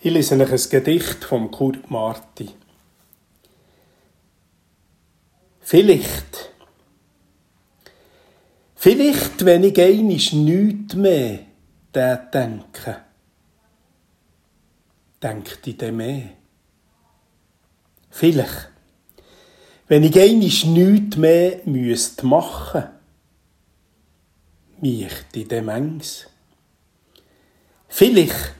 Ich 0.00 0.12
lese 0.12 0.36
euch 0.40 0.52
ein 0.52 0.70
Gedicht 0.70 1.24
vom 1.24 1.50
Kurt 1.50 1.90
Marti. 1.90 2.48
Vielleicht, 5.60 6.52
vielleicht, 8.76 9.44
wenn 9.44 9.64
ich 9.64 9.78
einisch 9.80 10.32
nichts 10.32 10.94
mehr 10.94 11.40
denke, 11.92 13.00
denkt 15.20 15.66
ich 15.66 15.76
dann 15.76 15.96
mehr. 15.96 16.30
Vielleicht, 18.08 18.70
wenn 19.88 20.04
ich 20.04 20.18
einisch 20.18 20.64
nichts 20.64 21.16
mehr 21.16 21.60
müsste 21.64 22.24
machen, 22.24 22.84
mich 24.80 25.12
die 25.34 25.44
Demenz. 25.44 26.28
Vielleicht, 27.88 28.54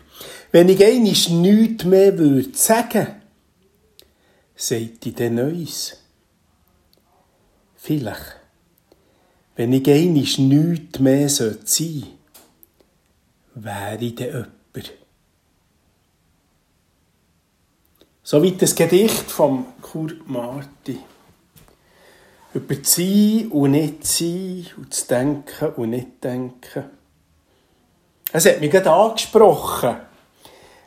wenn 0.52 0.68
ich 0.68 0.84
einisch 0.84 1.28
nichts 1.28 1.84
mehr 1.84 2.16
würde 2.18 2.56
sagen, 2.56 3.06
sagt 4.54 5.06
ich 5.06 5.14
dann 5.14 5.36
Neues. 5.36 5.98
Vielleicht, 7.76 8.36
wenn 9.56 9.72
ich 9.72 9.88
einisch 9.88 10.38
nichts 10.38 10.98
mehr 10.98 11.28
sein 11.28 11.58
sollte, 11.64 12.06
wäre 13.54 13.98
ich 14.00 14.14
dann 14.14 14.26
jemand. 14.28 14.92
Soweit 18.22 18.60
das 18.60 18.74
Gedicht 18.74 19.30
vom 19.30 19.66
Kurt 19.80 20.28
Marti. 20.28 20.98
Über 22.52 22.74
das 22.74 22.94
Sein 22.94 23.48
und 23.50 23.70
nicht 23.70 24.06
Sein 24.06 24.66
und 24.76 24.92
das 24.92 25.06
Denken 25.06 25.68
und 25.76 25.90
nicht 25.90 26.22
Denken. 26.22 26.84
Es 28.30 28.44
hat 28.44 28.60
mich 28.60 28.70
gerade 28.70 28.90
angesprochen. 28.90 30.07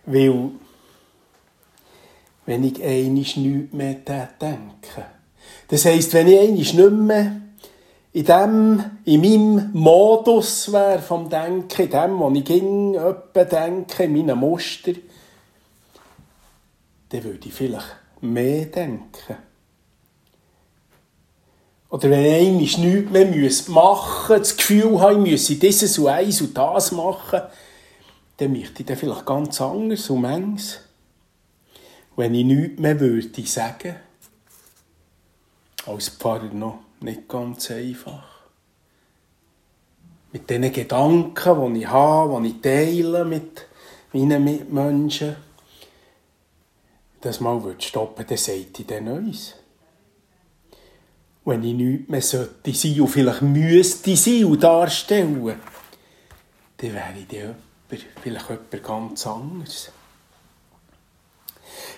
Weil, 0.06 0.52
wenn 2.46 2.64
ich 2.64 2.84
einisch 2.84 3.38
nichts 3.38 3.74
mehr 3.74 3.96
denke, 3.96 5.06
das 5.68 5.86
heisst, 5.86 6.14
wenn 6.14 6.28
ich 6.28 6.40
einisch 6.40 6.74
nicht 6.74 6.92
mehr 6.92 7.42
in 8.14 8.26
dem, 8.26 8.84
in 9.06 9.22
meinem 9.22 9.70
Modus 9.74 10.72
wäre 10.72 11.00
vom 11.00 11.30
Denken, 11.30 11.84
in 11.84 11.90
dem, 11.90 12.20
wo 12.20 12.30
ich 12.32 12.44
ging, 12.44 12.98
denke, 13.34 14.04
in 14.04 14.14
meinen 14.14 14.38
Muster, 14.38 14.94
dann 17.10 17.24
würde 17.24 17.48
ich 17.48 17.54
vielleicht 17.54 17.96
mehr 18.20 18.66
denken. 18.66 19.38
Oder 21.90 22.10
wenn 22.10 22.24
ich 22.24 22.48
einisch 22.48 22.78
nichts 22.78 23.12
mehr 23.12 23.26
machen 23.26 24.36
müsste, 24.36 24.40
das 24.40 24.58
Gefühl 24.58 25.00
habe, 25.00 25.14
ich 25.14 25.32
müsse 25.32 25.56
dieses 25.56 25.98
und 25.98 26.08
eins 26.08 26.42
und 26.42 26.58
das 26.58 26.92
machen, 26.92 27.42
dann 28.42 28.54
möchte 28.54 28.82
ich 28.82 28.88
dann 28.88 28.98
vielleicht 28.98 29.26
ganz 29.28 29.62
anders 29.62 30.10
und 30.10 30.22
manches. 30.22 30.80
Wenn 32.16 32.34
ich 32.34 32.44
nichts 32.44 32.80
mehr 32.80 33.00
würde 33.00 33.46
sagen, 33.46 33.98
als 35.86 36.10
Pfarrer 36.10 36.52
noch 36.52 36.80
nicht 37.02 37.28
ganz 37.28 37.70
einfach. 37.70 38.42
Mit 40.32 40.50
den 40.50 40.72
Gedanken, 40.74 41.74
die 41.76 41.82
ich 41.82 41.88
habe, 41.88 42.42
die 42.42 42.48
ich 42.48 42.62
teile 42.62 43.26
mit 43.26 43.68
meinen 44.12 44.44
Mitmenschen, 44.44 45.36
das 47.22 47.42
mal 47.42 47.64
würde 47.64 47.82
stoppen, 47.84 48.26
dann 48.28 48.38
sagt 48.38 48.80
ich 48.80 48.88
dann 48.88 49.04
Neues. 49.04 49.54
Wenn 51.46 51.64
ich 51.64 51.76
nichts 51.76 52.10
mehr 52.10 52.22
sollte 52.24 52.74
sein 52.74 53.02
und 53.02 53.08
vielleicht 53.08 53.44
müsste 53.44 54.16
sein 54.16 54.46
und 54.46 54.64
darstellen, 54.64 55.60
dann 56.78 56.94
wäre 56.94 57.14
ich 57.20 57.28
dann 57.28 57.71
vielleicht 58.22 58.50
jemand 58.50 58.84
ganz 58.84 59.28
anderes. 59.28 59.92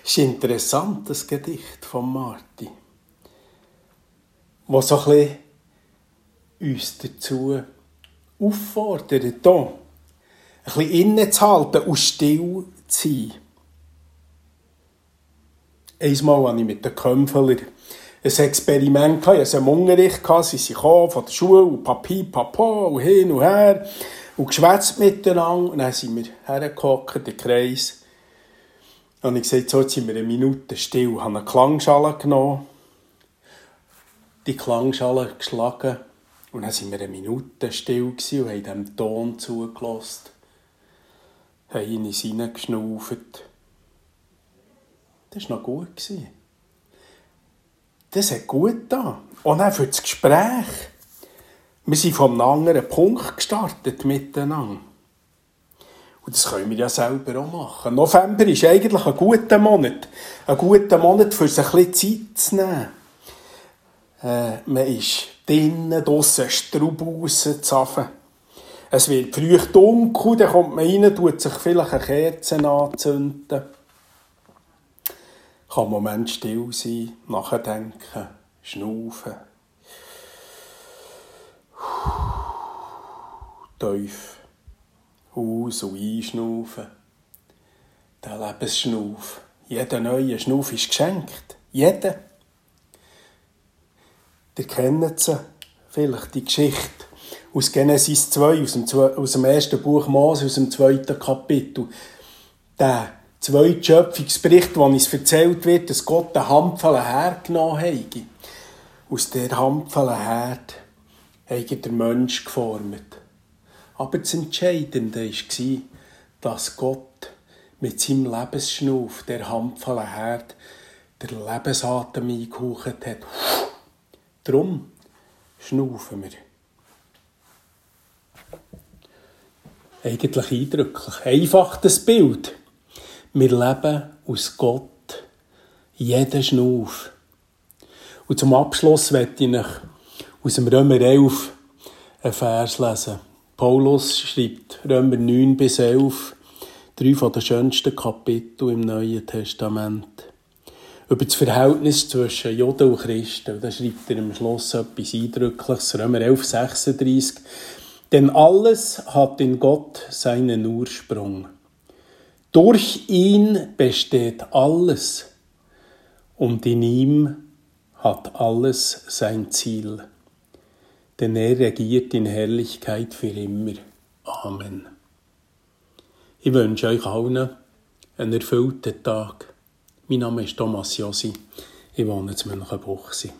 Es 0.04 0.10
ist 0.10 0.18
interessant, 0.18 1.08
das 1.08 1.26
Gedicht 1.26 1.84
von 1.84 2.12
Marti, 2.12 2.68
das 4.68 4.88
so 4.88 5.16
uns 6.60 6.98
dazu 6.98 7.62
auffordert, 8.38 9.22
hier 9.22 9.32
ein 9.44 9.72
bisschen 10.64 10.90
innezuhalten 10.90 11.82
und 11.82 11.96
still 11.96 12.64
zu 12.86 13.08
sein. 13.08 13.32
Einmal 16.00 16.48
hatte 16.48 16.60
ich 16.60 16.66
mit 16.66 16.84
den 16.84 16.94
Kömpfelern 16.94 17.60
ein 18.24 18.46
Experiment, 18.46 19.20
ich 19.20 19.26
hatte 19.26 19.58
einen 19.58 19.68
Unterricht, 19.68 20.22
sie 20.44 20.72
kamen 20.72 21.10
von 21.10 21.26
der 21.26 21.32
Schule 21.32 21.62
und 21.62 21.84
Papi, 21.84 22.24
Papa 22.24 22.62
und 22.62 23.00
hin 23.00 23.30
und 23.30 23.42
her 23.42 23.86
und 24.38 24.46
geschwätzt 24.46 24.98
miteinander. 24.98 25.72
Und 25.72 25.78
dann 25.78 25.92
sind 25.92 26.16
wir 26.16 26.24
hergehockt, 26.44 27.26
den 27.26 27.36
Kreis. 27.36 28.02
Und 29.20 29.36
ich 29.36 29.42
gesagt, 29.42 29.68
so, 29.68 29.86
sind 29.86 30.06
wir 30.06 30.14
eine 30.14 30.24
Minute 30.24 30.74
still. 30.74 31.12
Ich 31.14 31.20
habe 31.20 31.38
eine 31.38 31.44
Klangschale 31.44 32.16
genommen, 32.16 32.66
die 34.46 34.56
Klangschale 34.56 35.34
geschlagen. 35.36 35.98
Und 36.52 36.62
dann 36.62 36.70
sind 36.70 36.90
wir 36.90 36.98
eine 36.98 37.08
Minute 37.08 37.72
still 37.72 38.04
und 38.04 38.22
haben 38.32 38.64
dem 38.64 38.96
Ton 38.96 39.38
zugelassen. 39.38 40.30
Haben 41.68 41.92
in 41.92 42.06
uns 42.06 42.20
hineingeschnauft. 42.20 43.44
Das 45.30 45.50
war 45.50 45.58
noch 45.58 45.64
gut. 45.64 46.10
Das 48.14 48.30
hat 48.30 48.46
gut 48.46 48.88
getan. 48.88 49.16
Und 49.42 49.58
dann 49.58 49.72
für 49.72 49.88
das 49.88 50.00
Gespräch. 50.00 50.66
Wir 51.84 51.96
sind 51.96 52.14
von 52.14 52.30
einem 52.30 52.40
anderen 52.40 52.88
Punkt 52.88 53.36
gestartet 53.36 54.04
miteinander. 54.04 54.80
Und 56.24 56.34
das 56.34 56.48
können 56.48 56.70
wir 56.70 56.76
ja 56.76 56.88
selber 56.88 57.40
auch 57.40 57.52
machen. 57.52 57.96
November 57.96 58.46
ist 58.46 58.64
eigentlich 58.64 59.04
ein 59.04 59.16
guter 59.16 59.58
Monat. 59.58 60.08
Ein 60.46 60.56
guter 60.56 60.96
Monat, 60.96 61.34
für 61.34 61.48
sich 61.48 61.66
ein 61.66 61.86
bisschen 61.86 61.92
Zeit 62.32 62.38
zu 62.38 62.56
nehmen. 62.56 62.88
Äh, 64.22 64.58
man 64.64 64.86
ist 64.86 65.26
drinnen, 65.44 66.02
draussen 66.04 66.48
Straub 66.48 67.02
rauszuzaffen. 67.02 68.06
Es 68.90 69.08
wird 69.08 69.34
früh 69.34 69.58
dunkel, 69.58 70.36
dann 70.36 70.52
kommt 70.52 70.76
man 70.76 70.86
rein, 70.86 71.14
tut 71.14 71.40
sich 71.40 71.52
vielleicht 71.52 71.92
eine 71.92 72.04
Kerze 72.04 72.56
anzünden. 72.66 73.62
Kann 75.74 75.86
einen 75.86 75.90
Moment 75.90 76.30
still 76.30 76.68
sein, 76.70 77.14
nachdenken, 77.26 78.28
schnaufen. 78.62 79.34
Tief 83.80 84.36
aus- 85.34 85.82
und 85.82 85.98
einschnaufen. 85.98 86.86
Der 88.22 88.38
Lebensschnauf. 88.38 89.40
Jeder 89.66 89.98
neue 89.98 90.38
Schnauf 90.38 90.72
ist 90.72 90.90
geschenkt. 90.90 91.56
Jeder. 91.72 92.20
Ihr 94.56 94.66
kennt 94.68 95.18
sie 95.18 95.40
vielleicht, 95.88 96.36
die 96.36 96.44
Geschichte 96.44 97.04
aus 97.52 97.72
Genesis 97.72 98.30
2, 98.30 98.62
aus 98.62 98.74
dem, 98.74 98.84
aus 98.84 99.32
dem 99.32 99.44
ersten 99.44 99.82
Buch 99.82 100.06
Mose, 100.06 100.46
aus 100.46 100.54
dem 100.54 100.70
zweiten 100.70 101.18
Kapitel. 101.18 101.88
Der 102.78 103.23
zweite 103.44 103.84
Schöpfungsbericht, 103.84 104.74
wo 104.74 104.84
uns 104.84 105.12
erzählt 105.12 105.66
wird, 105.66 105.90
dass 105.90 106.04
Gott 106.04 106.34
den 106.34 106.48
Handvoll 106.48 106.98
hergenommen 106.98 107.78
hat. 107.78 108.22
Aus 109.10 109.28
der 109.30 109.50
Handvoll 109.50 110.16
her 110.16 110.58
hat 111.46 111.84
der 111.84 111.92
Mensch 111.92 112.44
geformt. 112.44 113.18
Aber 113.96 114.18
das 114.18 114.32
Entscheidende 114.32 115.30
war, 115.30 115.78
dass 116.40 116.74
Gott 116.76 117.30
mit 117.80 118.00
seinem 118.00 118.32
Lebensschnuf, 118.32 119.24
der 119.24 119.48
handvollen 119.48 120.10
Herd, 120.10 120.56
der 121.20 121.30
Lebensatem 121.30 122.28
eingehaucht 122.28 123.06
hat. 123.06 123.18
Drum 124.42 124.90
schnaufen 125.58 126.22
wir. 126.22 126.30
Eigentlich 130.02 130.50
eindrücklich. 130.50 131.26
Einfach 131.26 131.76
das 131.76 132.00
Bild. 132.00 132.54
Wir 133.36 133.50
leben 133.50 134.02
aus 134.28 134.56
Gott. 134.56 135.24
Jeden 135.96 136.40
Schnauf. 136.40 137.10
Und 138.28 138.38
zum 138.38 138.54
Abschluss 138.54 139.10
möchte 139.10 139.42
ich 139.42 139.56
aus 140.44 140.54
dem 140.54 140.68
Römer 140.68 141.00
11 141.00 141.50
einen 142.22 142.32
Vers 142.32 142.78
lesen. 142.78 143.18
Paulus 143.56 144.20
schreibt 144.20 144.78
Römer 144.88 145.16
9 145.16 145.56
bis 145.56 145.80
11, 145.80 146.36
drei 146.94 147.14
von 147.16 147.32
den 147.32 147.42
schönsten 147.42 147.96
Kapitel 147.96 148.70
im 148.70 148.82
Neuen 148.82 149.26
Testament. 149.26 150.28
Über 151.08 151.24
das 151.24 151.34
Verhältnis 151.34 152.08
zwischen 152.08 152.56
Juden 152.56 152.92
und 152.92 153.00
Christen. 153.00 153.60
Da 153.60 153.68
schreibt 153.72 154.10
er 154.10 154.18
am 154.18 154.32
Schluss 154.32 154.74
etwas 154.74 155.12
Eindrückliches, 155.12 155.98
Römer 155.98 156.20
11, 156.20 156.44
36. 156.44 157.34
Denn 158.12 158.30
alles 158.30 159.04
hat 159.08 159.40
in 159.40 159.58
Gott 159.58 160.06
seinen 160.10 160.64
Ursprung. 160.66 161.48
Durch 162.54 163.08
ihn 163.08 163.74
besteht 163.76 164.54
alles 164.54 165.34
und 166.36 166.64
in 166.64 166.80
ihm 166.82 167.36
hat 167.94 168.34
alles 168.40 169.04
sein 169.08 169.50
Ziel 169.50 170.08
denn 171.20 171.36
er 171.36 171.58
regiert 171.58 172.14
in 172.14 172.26
Herrlichkeit 172.26 173.14
für 173.14 173.28
immer. 173.28 173.74
Amen. 174.24 174.86
Ich 176.40 176.52
wünsche 176.52 176.88
euch 176.88 177.06
allen 177.06 177.50
einen 178.16 178.32
erfüllten 178.32 179.02
Tag. 179.02 179.54
Mein 180.08 180.20
Name 180.20 180.44
ist 180.44 180.56
Thomas 180.56 180.96
Josi. 180.96 181.32
Ich 181.94 182.06
wohne 182.06 182.32
in 182.32 182.50
Münchenbuchsee. 182.50 183.32